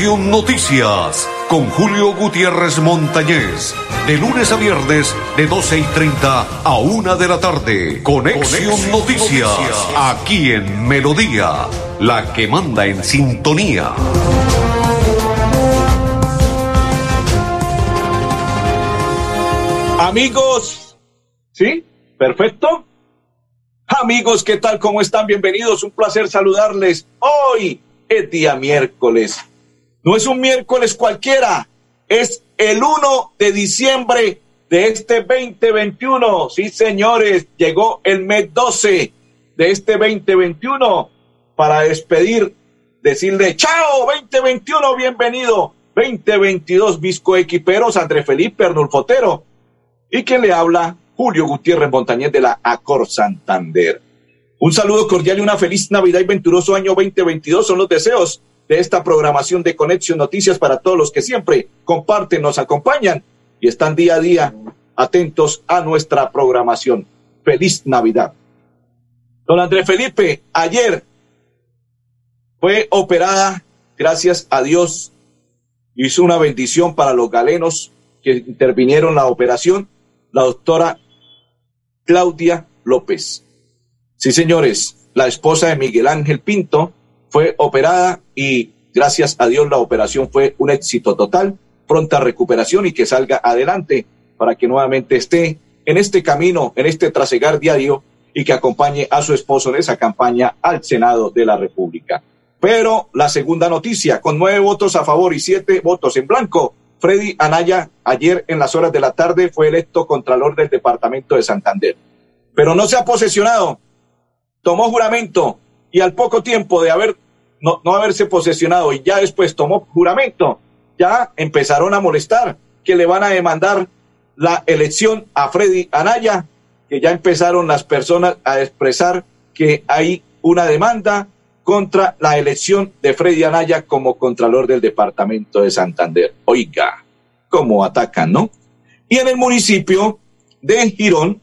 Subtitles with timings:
[0.00, 3.74] Conexión Noticias con Julio Gutiérrez Montañez.
[4.06, 8.02] De lunes a viernes, de 12 y 30 a 1 de la tarde.
[8.02, 9.50] Conexión, Noticias,
[9.94, 11.66] aquí en Melodía,
[12.00, 13.92] la que manda en sintonía.
[19.98, 20.96] Amigos,
[21.52, 21.84] ¿sí?
[22.16, 22.86] Perfecto.
[23.86, 24.78] Amigos, ¿qué tal?
[24.78, 25.26] ¿Cómo están?
[25.26, 25.82] Bienvenidos.
[25.82, 27.06] Un placer saludarles.
[27.18, 29.44] Hoy es día miércoles.
[30.02, 31.68] No es un miércoles cualquiera,
[32.08, 34.40] es el 1 de diciembre
[34.70, 36.48] de este 2021.
[36.48, 39.12] Sí, señores, llegó el mes 12
[39.56, 41.10] de este 2021
[41.54, 42.54] para despedir,
[43.02, 49.44] decirle chao 2021, bienvenido 2022, Visco Equiperos, André Felipe Arnulfotero
[50.10, 54.00] y quien le habla, Julio Gutiérrez Montañez de la Acor Santander.
[54.58, 58.40] Un saludo cordial y una feliz Navidad y venturoso año 2022 son los deseos
[58.70, 63.24] de esta programación de Conexión Noticias para todos los que siempre comparten, nos acompañan
[63.60, 64.54] y están día a día
[64.94, 67.04] atentos a nuestra programación.
[67.44, 68.32] Feliz Navidad.
[69.44, 71.02] Don Andrés Felipe, ayer
[72.60, 73.64] fue operada,
[73.98, 75.10] gracias a Dios,
[75.96, 77.90] hizo una bendición para los galenos
[78.22, 79.88] que intervinieron la operación,
[80.30, 81.00] la doctora
[82.04, 83.44] Claudia López.
[84.14, 86.92] Sí, señores, la esposa de Miguel Ángel Pinto
[87.30, 91.56] fue operada y gracias a Dios la operación fue un éxito total,
[91.86, 94.04] pronta recuperación y que salga adelante
[94.36, 98.02] para que nuevamente esté en este camino, en este trasegar diario
[98.34, 102.22] y que acompañe a su esposo en esa campaña al Senado de la República.
[102.60, 107.34] Pero la segunda noticia, con nueve votos a favor y siete votos en blanco, Freddy
[107.38, 111.96] Anaya ayer en las horas de la tarde fue electo Contralor del Departamento de Santander.
[112.54, 113.80] Pero no se ha posesionado,
[114.62, 115.58] tomó juramento
[115.90, 117.16] y al poco tiempo de haber
[117.60, 120.58] no, no haberse posesionado y ya después tomó juramento,
[120.98, 123.88] ya empezaron a molestar que le van a demandar
[124.36, 126.46] la elección a Freddy Anaya,
[126.88, 131.28] que ya empezaron las personas a expresar que hay una demanda
[131.62, 136.34] contra la elección de Freddy Anaya como Contralor del Departamento de Santander.
[136.46, 137.04] Oiga,
[137.48, 138.50] cómo atacan, ¿no?
[139.08, 140.18] Y en el municipio
[140.62, 141.40] de Girón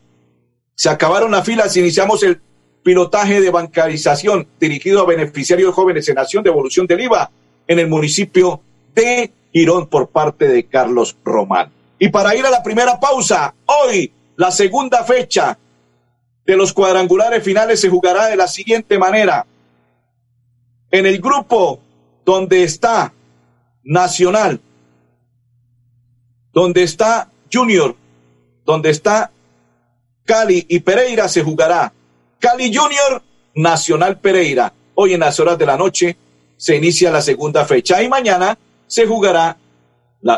[0.73, 2.41] se acabaron las filas, iniciamos el
[2.87, 7.29] pilotaje de bancarización dirigido a beneficiarios jóvenes en acción de evolución del IVA
[7.67, 8.61] en el municipio
[8.95, 11.69] de Girón por parte de Carlos Román.
[11.99, 15.59] Y para ir a la primera pausa, hoy la segunda fecha
[16.45, 19.45] de los cuadrangulares finales se jugará de la siguiente manera.
[20.89, 21.81] En el grupo
[22.23, 23.11] donde está
[23.83, 24.61] Nacional,
[26.53, 27.97] donde está Junior,
[28.63, 29.29] donde está
[30.23, 31.91] Cali y Pereira se jugará
[32.39, 33.21] Cali Junior,
[33.55, 34.73] Nacional Pereira.
[34.95, 36.17] Hoy en las horas de la noche
[36.55, 39.57] se inicia la segunda fecha y mañana se jugará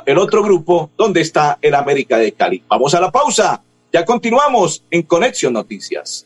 [0.06, 2.64] el otro grupo donde está el América de Cali.
[2.68, 3.62] Vamos a la pausa.
[3.92, 6.26] Ya continuamos en Conexión Noticias.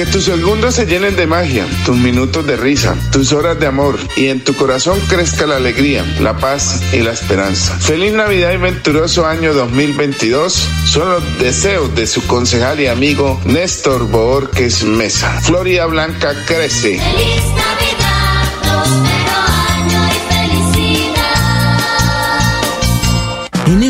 [0.00, 3.98] Que tus segundos se llenen de magia, tus minutos de risa, tus horas de amor
[4.16, 7.76] y en tu corazón crezca la alegría, la paz y la esperanza.
[7.78, 10.54] Feliz Navidad y venturoso año 2022
[10.86, 15.38] son los deseos de su concejal y amigo Néstor Borges Mesa.
[15.42, 16.98] Florida Blanca crece.
[16.98, 19.09] Feliz Navidad,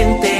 [0.00, 0.39] gente.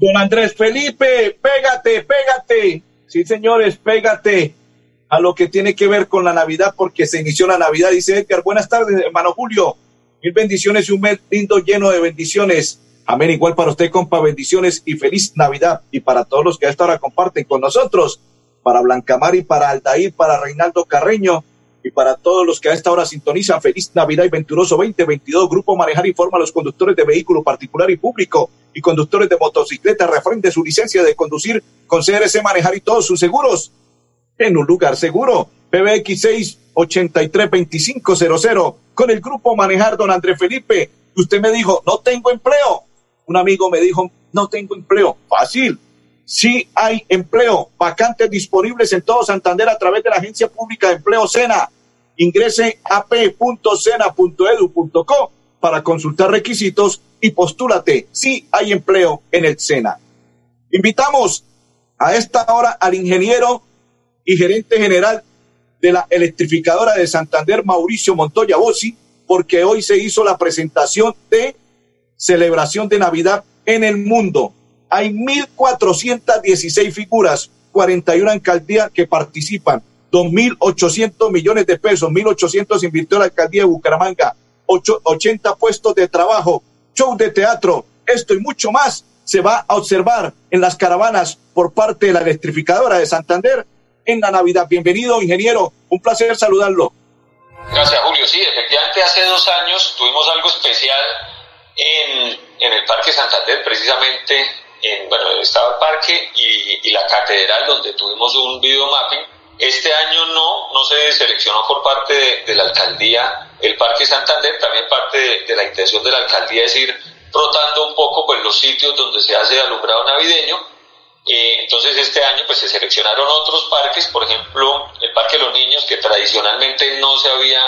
[0.00, 2.82] Don Andrés Felipe, pégate, pégate.
[3.06, 4.54] Sí, señores, pégate
[5.08, 7.90] a lo que tiene que ver con la Navidad, porque se inició la Navidad.
[7.90, 9.76] Dice Edgar, buenas tardes, hermano Julio.
[10.22, 12.80] Mil bendiciones y un mes lindo lleno de bendiciones.
[13.06, 13.30] Amén.
[13.30, 15.82] Igual para usted, compa, bendiciones y feliz Navidad.
[15.90, 18.20] Y para todos los que a esta hora comparten con nosotros,
[18.62, 21.44] para Blancamar y para Aldair, para Reinaldo Carreño
[21.84, 25.50] y para todos los que a esta hora sintonizan, feliz Navidad y venturoso 2022.
[25.50, 30.06] Grupo Manejar informa a los conductores de vehículo particular y público y conductores de motocicleta
[30.06, 33.70] refrende su licencia de conducir con CRC Manejar y todos sus seguros
[34.38, 35.50] en un lugar seguro.
[35.70, 40.90] PBX 683 2500 con el grupo Manejar Don Andrés Felipe.
[41.14, 42.84] Usted me dijo, no tengo empleo.
[43.26, 45.18] Un amigo me dijo, no tengo empleo.
[45.28, 45.78] Fácil.
[46.24, 47.68] Sí hay empleo.
[47.76, 51.68] Vacantes disponibles en todo Santander a través de la Agencia Pública de Empleo SENA.
[52.16, 53.32] Ingrese a p.sena.edu.co
[55.60, 59.98] para consultar requisitos y postúlate si hay empleo en el SENA.
[60.70, 61.44] Invitamos
[61.98, 63.62] a esta hora al ingeniero
[64.24, 65.22] y gerente general
[65.80, 71.56] de la electrificadora de Santander, Mauricio Montoya Bossi, porque hoy se hizo la presentación de
[72.16, 74.52] celebración de Navidad en el mundo.
[74.88, 79.82] Hay 1.416 figuras, 41 alcaldías que participan,
[80.14, 86.62] 2.800 millones de pesos, 1.800 invirtió la alcaldía de Bucaramanga, 80 puestos de trabajo,
[86.94, 91.74] show de teatro, esto y mucho más se va a observar en las caravanas por
[91.74, 93.66] parte de la electrificadora de Santander
[94.04, 94.68] en la Navidad.
[94.68, 96.92] Bienvenido, ingeniero, un placer saludarlo.
[97.72, 98.24] Gracias, Julio.
[98.24, 101.00] Sí, efectivamente hace dos años tuvimos algo especial
[101.76, 104.46] en, en el Parque Santander, precisamente,
[104.80, 109.33] en, bueno, estaba el parque y, y la catedral donde tuvimos un video mapping.
[109.58, 114.86] Este año no, no se seleccionó por parte de, la alcaldía el Parque Santander, también
[114.88, 116.94] parte de, la intención de la alcaldía es ir
[117.32, 120.74] rotando un poco pues, los sitios donde se hace alumbrado navideño.
[121.26, 125.54] Eh, entonces este año pues se seleccionaron otros parques, por ejemplo el Parque de los
[125.54, 127.62] Niños que tradicionalmente no se había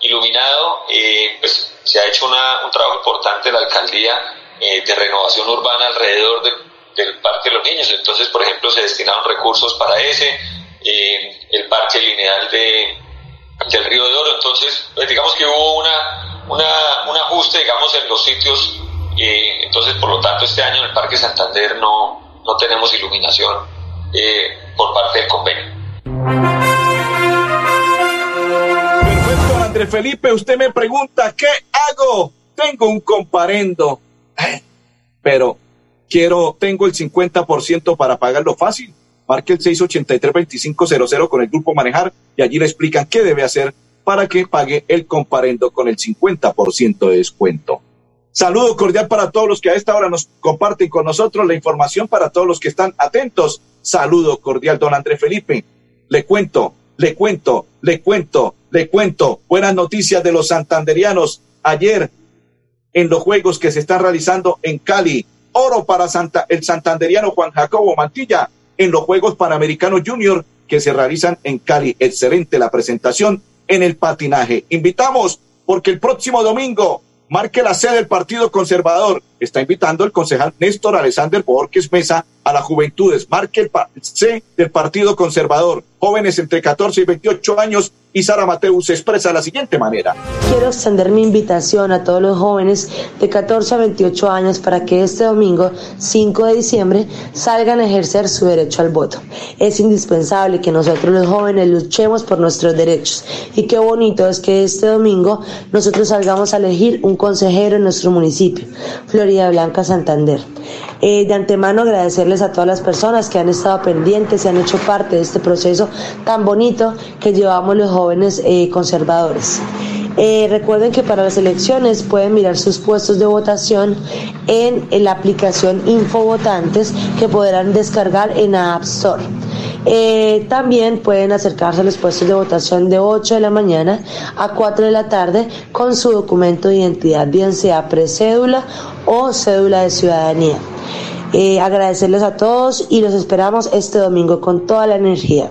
[0.00, 5.48] iluminado, eh, pues se ha hecho una, un trabajo importante la alcaldía eh, de renovación
[5.48, 6.52] urbana alrededor de,
[6.94, 7.90] del Parque de los Niños.
[7.90, 10.38] Entonces, por ejemplo, se destinaron recursos para ese,
[10.84, 12.96] eh, el Parque Lineal de,
[13.70, 14.34] del Río de Oro.
[14.34, 18.80] Entonces, pues, digamos que hubo una, una, un ajuste, digamos, en los sitios.
[19.18, 23.56] Eh, entonces, por lo tanto, este año en el Parque Santander no, no tenemos iluminación
[24.14, 25.72] eh, por parte del convenio.
[29.04, 32.32] Perfecto, Andrés Felipe, usted me pregunta, ¿qué hago?
[32.54, 34.00] Tengo un comparendo,
[35.22, 35.56] pero
[36.08, 38.94] quiero, tengo el 50% para pagarlo fácil.
[39.28, 43.74] Marque el 683-2500 con el grupo Manejar y allí le explican qué debe hacer
[44.04, 47.80] para que pague el comparendo con el 50% de descuento.
[48.32, 52.08] Saludo cordial para todos los que a esta hora nos comparten con nosotros la información
[52.08, 53.60] para todos los que están atentos.
[53.82, 55.64] Saludo cordial, don Andrés Felipe.
[56.08, 59.40] Le cuento, le cuento, le cuento, le cuento.
[59.48, 61.42] Buenas noticias de los santanderianos.
[61.62, 62.10] Ayer,
[62.94, 67.50] en los juegos que se están realizando en Cali, oro para Santa, el santanderiano Juan
[67.50, 68.48] Jacobo Mantilla
[68.82, 71.96] en los Juegos Panamericanos Junior que se realizan en Cali.
[71.98, 74.64] Excelente la presentación en el patinaje.
[74.70, 79.22] Invitamos porque el próximo domingo marque la sede del Partido Conservador.
[79.40, 83.28] Está invitando el concejal Néstor Alexander Borges Mesa a las juventudes.
[83.30, 83.70] Marque el
[84.02, 85.82] C del Partido Conservador.
[85.98, 87.92] Jóvenes entre 14 y 28 años.
[88.14, 90.14] Y Sara Mateus se expresa de la siguiente manera.
[90.50, 95.02] Quiero extender mi invitación a todos los jóvenes de 14 a 28 años para que
[95.02, 99.22] este domingo 5 de diciembre salgan a ejercer su derecho al voto.
[99.58, 104.62] Es indispensable que nosotros los jóvenes luchemos por nuestros derechos y qué bonito es que
[104.62, 105.40] este domingo
[105.72, 108.66] nosotros salgamos a elegir un consejero en nuestro municipio,
[109.06, 110.40] Florida Blanca Santander.
[111.00, 114.76] Eh, de antemano agradecerles a todas las personas que han estado pendientes y han hecho
[114.78, 115.88] parte de este proceso
[116.24, 119.60] tan bonito que llevamos los jóvenes eh, conservadores.
[120.16, 123.96] Eh, recuerden que para las elecciones pueden mirar sus puestos de votación
[124.46, 129.22] en, la aplicación Infovotantes que podrán descargar en App Store.
[129.86, 134.00] Eh, también pueden acercarse a los puestos de votación de 8 de la mañana
[134.36, 138.64] a 4 de la tarde con su documento de identidad, bien sea precédula
[139.06, 140.58] o cédula de ciudadanía.
[141.62, 145.50] Agradecerles a todos y los esperamos este domingo con toda la energía.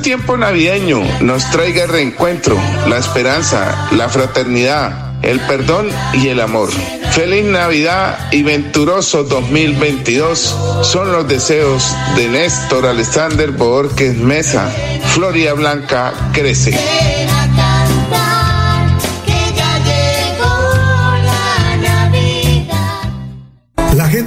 [0.00, 2.56] tiempo navideño nos traiga el reencuentro,
[2.88, 6.70] la esperanza, la fraternidad, el perdón y el amor.
[7.12, 14.70] Feliz Navidad y venturoso 2022 son los deseos de Néstor Alexander Borges Mesa.
[15.14, 16.78] Floria Blanca crece.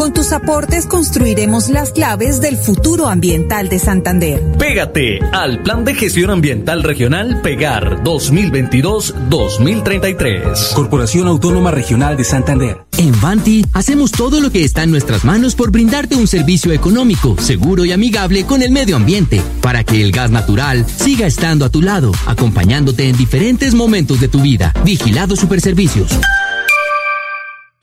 [0.00, 4.40] Con tus aportes construiremos las claves del futuro ambiental de Santander.
[4.58, 10.72] Pégate al Plan de Gestión Ambiental Regional Pegar 2022-2033.
[10.72, 12.78] Corporación Autónoma Regional de Santander.
[12.96, 17.36] En Vanti hacemos todo lo que está en nuestras manos por brindarte un servicio económico,
[17.38, 21.68] seguro y amigable con el medio ambiente, para que el gas natural siga estando a
[21.68, 24.72] tu lado, acompañándote en diferentes momentos de tu vida.
[24.82, 26.18] Vigilado Superservicios.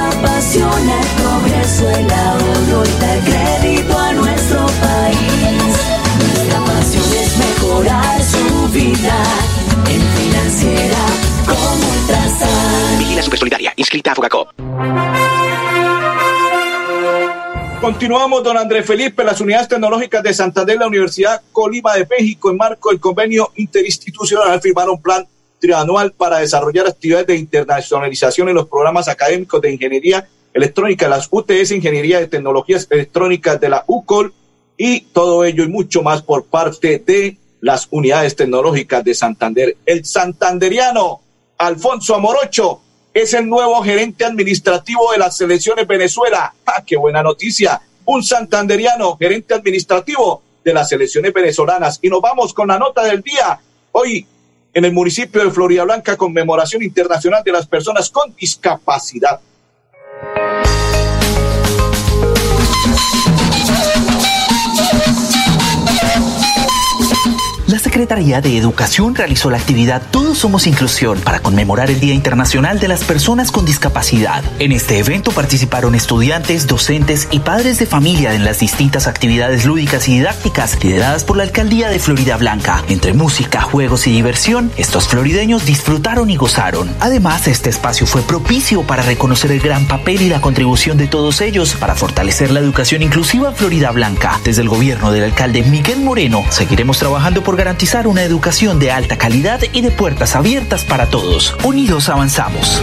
[0.00, 5.76] Apasiona el progreso, el ahorro y dar crédito a nuestro país.
[6.34, 9.22] Nuestra pasión es mejorar su vida
[9.88, 11.06] en financiera
[11.46, 12.98] como Ultrasan.
[12.98, 14.48] Vigila Supersolidaria, inscrita a Fogacop.
[17.80, 22.56] Continuamos, don Andrés Felipe, las unidades tecnológicas de Santander, la Universidad Colima de México, en
[22.56, 25.26] marco del convenio interinstitucional, firmaron un plan
[25.60, 31.72] trianual para desarrollar actividades de internacionalización en los programas académicos de ingeniería electrónica, las UTS,
[31.72, 34.32] Ingeniería de Tecnologías Electrónicas de la UCOL,
[34.76, 39.76] y todo ello y mucho más por parte de las unidades tecnológicas de Santander.
[39.86, 41.20] El santanderiano
[41.58, 42.80] Alfonso Amorocho
[43.12, 46.54] es el nuevo gerente administrativo de las selecciones Venezuela.
[46.66, 47.80] ¡Ah, qué buena noticia!
[48.04, 51.98] Un santanderiano gerente administrativo de las selecciones venezolanas.
[52.02, 53.58] Y nos vamos con la nota del día.
[53.92, 54.26] Hoy,
[54.76, 59.40] en el municipio de Florida Blanca, conmemoración internacional de las personas con discapacidad.
[67.96, 72.88] Secretaría de Educación realizó la actividad Todos Somos Inclusión para conmemorar el Día Internacional de
[72.88, 74.44] las Personas con Discapacidad.
[74.58, 80.10] En este evento participaron estudiantes, docentes y padres de familia en las distintas actividades lúdicas
[80.10, 82.84] y didácticas lideradas por la Alcaldía de Florida Blanca.
[82.90, 86.94] Entre música, juegos y diversión, estos florideños disfrutaron y gozaron.
[87.00, 91.40] Además, este espacio fue propicio para reconocer el gran papel y la contribución de todos
[91.40, 94.38] ellos para fortalecer la educación inclusiva en Florida Blanca.
[94.44, 99.16] Desde el gobierno del alcalde Miguel Moreno, seguiremos trabajando por garantizar una educación de alta
[99.16, 101.56] calidad y de puertas abiertas para todos.
[101.62, 102.82] Unidos avanzamos.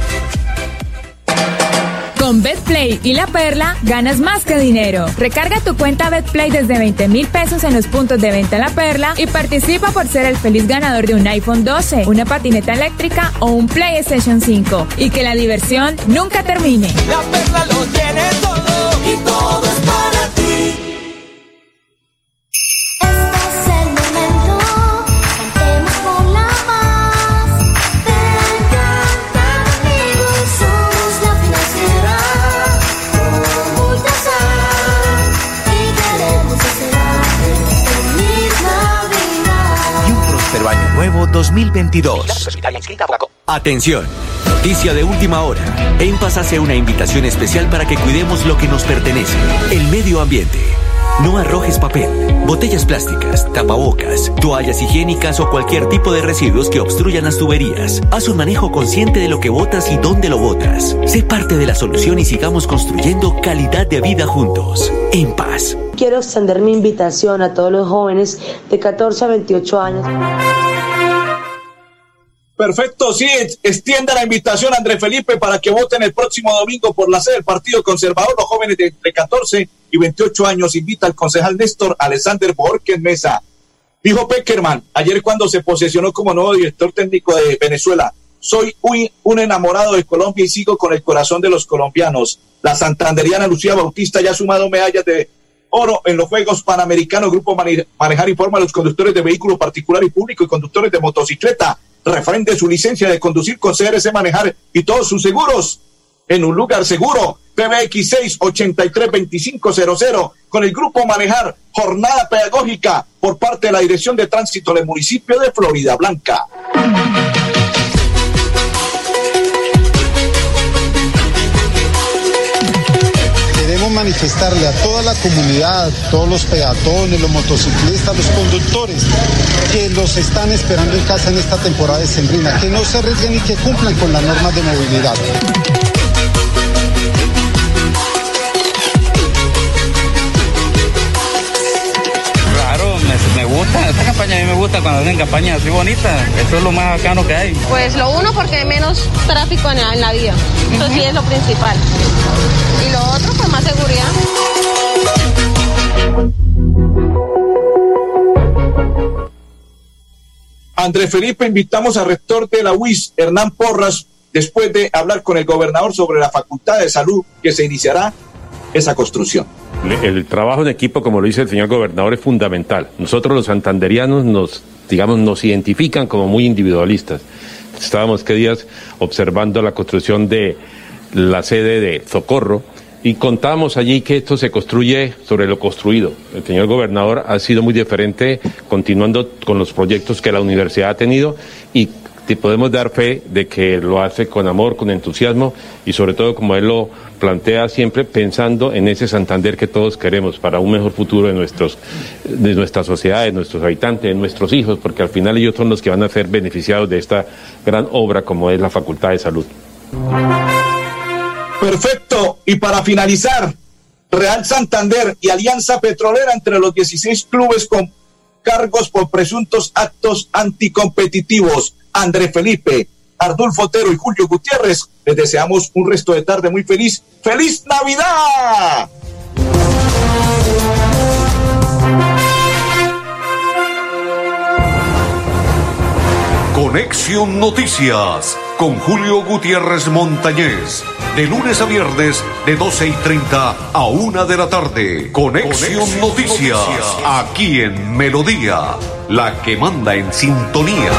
[2.31, 5.05] Con BetPlay y La Perla ganas más que dinero.
[5.17, 9.15] Recarga tu cuenta BetPlay desde 20 mil pesos en los puntos de venta La Perla
[9.17, 13.47] y participa por ser el feliz ganador de un iPhone 12, una patineta eléctrica o
[13.47, 14.87] un PlayStation 5.
[14.95, 16.87] Y que la diversión nunca termine.
[17.09, 19.90] La perla lo tiene todo y todo es
[41.51, 42.47] 2022.
[43.45, 44.05] Atención,
[44.45, 45.61] noticia de última hora.
[45.99, 49.35] En Paz hace una invitación especial para que cuidemos lo que nos pertenece,
[49.71, 50.59] el medio ambiente.
[51.21, 52.09] No arrojes papel,
[52.47, 58.01] botellas plásticas, tapabocas, toallas higiénicas o cualquier tipo de residuos que obstruyan las tuberías.
[58.11, 60.95] Haz un manejo consciente de lo que botas y dónde lo botas.
[61.05, 64.89] Sé parte de la solución y sigamos construyendo calidad de vida juntos.
[65.11, 65.77] En paz.
[65.97, 70.70] Quiero extender mi invitación a todos los jóvenes de 14 a 28 años.
[72.61, 73.27] Perfecto, sí,
[73.63, 77.33] extienda la invitación a André Felipe para que voten el próximo domingo por la sede
[77.37, 78.35] del Partido Conservador.
[78.37, 83.41] Los jóvenes de entre 14 y 28 años invita al concejal Néstor Alexander Borges Mesa.
[84.03, 88.13] Dijo Peckerman ayer cuando se posesionó como nuevo director técnico de Venezuela.
[88.39, 88.75] Soy
[89.23, 92.39] un, enamorado de Colombia y sigo con el corazón de los colombianos.
[92.61, 95.31] La santanderiana Lucía Bautista ya ha sumado medallas de
[95.71, 97.31] oro en los Juegos Panamericanos.
[97.31, 100.99] Grupo Mane- Manejar informa a los conductores de vehículos particular y público y conductores de
[100.99, 105.79] motocicleta referente a su licencia de conducir con CRC Manejar y todos sus seguros
[106.27, 107.37] en un lugar seguro.
[107.53, 114.73] PBX 683-2500 con el grupo Manejar, jornada pedagógica por parte de la Dirección de Tránsito
[114.73, 116.47] del municipio de Florida Blanca.
[124.01, 129.05] Manifestarle a toda la comunidad, todos los peatones, los motociclistas, los conductores,
[129.71, 133.35] que los están esperando en casa en esta temporada de sembrina, que no se arriesguen
[133.35, 135.80] y que cumplan con las normas de movilidad.
[144.71, 147.53] Gusta cuando hacen campañas así bonitas, eso es lo más bacano que hay.
[147.67, 150.33] Pues lo uno porque hay menos tráfico en la, en la vía.
[150.73, 151.75] Eso sí es lo principal.
[152.87, 154.07] Y lo otro, pues más seguridad.
[160.75, 165.43] André Felipe, invitamos al rector de la UIS, Hernán Porras, después de hablar con el
[165.43, 168.13] gobernador sobre la facultad de salud que se iniciará
[168.73, 169.45] esa construcción.
[169.83, 172.89] El trabajo en equipo, como lo dice el señor gobernador, es fundamental.
[172.99, 177.21] Nosotros los santanderianos nos, digamos, nos identifican como muy individualistas.
[177.79, 178.67] Estábamos que días
[178.99, 180.55] observando la construcción de
[181.13, 182.61] la sede de Socorro
[183.03, 186.13] y contábamos allí que esto se construye sobre lo construido.
[186.35, 188.39] El señor gobernador ha sido muy diferente,
[188.69, 191.35] continuando con los proyectos que la universidad ha tenido
[191.73, 191.89] y
[192.35, 195.53] te podemos dar fe de que lo hace con amor, con entusiasmo
[195.85, 196.89] y sobre todo como él lo
[197.19, 201.77] plantea siempre pensando en ese Santander que todos queremos para un mejor futuro de, nuestros,
[202.23, 205.81] de nuestra sociedad, de nuestros habitantes, de nuestros hijos, porque al final ellos son los
[205.81, 207.25] que van a ser beneficiados de esta
[207.65, 209.45] gran obra como es la Facultad de Salud.
[211.59, 212.39] Perfecto.
[212.45, 213.53] Y para finalizar,
[214.09, 217.91] Real Santander y Alianza Petrolera entre los 16 clubes con
[218.41, 221.75] cargos por presuntos actos anticompetitivos.
[221.93, 227.03] André Felipe, Ardulfo Otero y Julio Gutiérrez, les deseamos un resto de tarde muy feliz.
[227.23, 228.89] ¡Feliz Navidad!
[236.55, 240.83] Conexión Noticias con Julio Gutiérrez Montañez.
[241.15, 245.11] De lunes a viernes, de 12 y 30 a 1 de la tarde.
[245.11, 246.59] Conexión, Noticias,
[247.03, 248.77] aquí en Melodía,
[249.09, 250.91] la que manda en sintonía.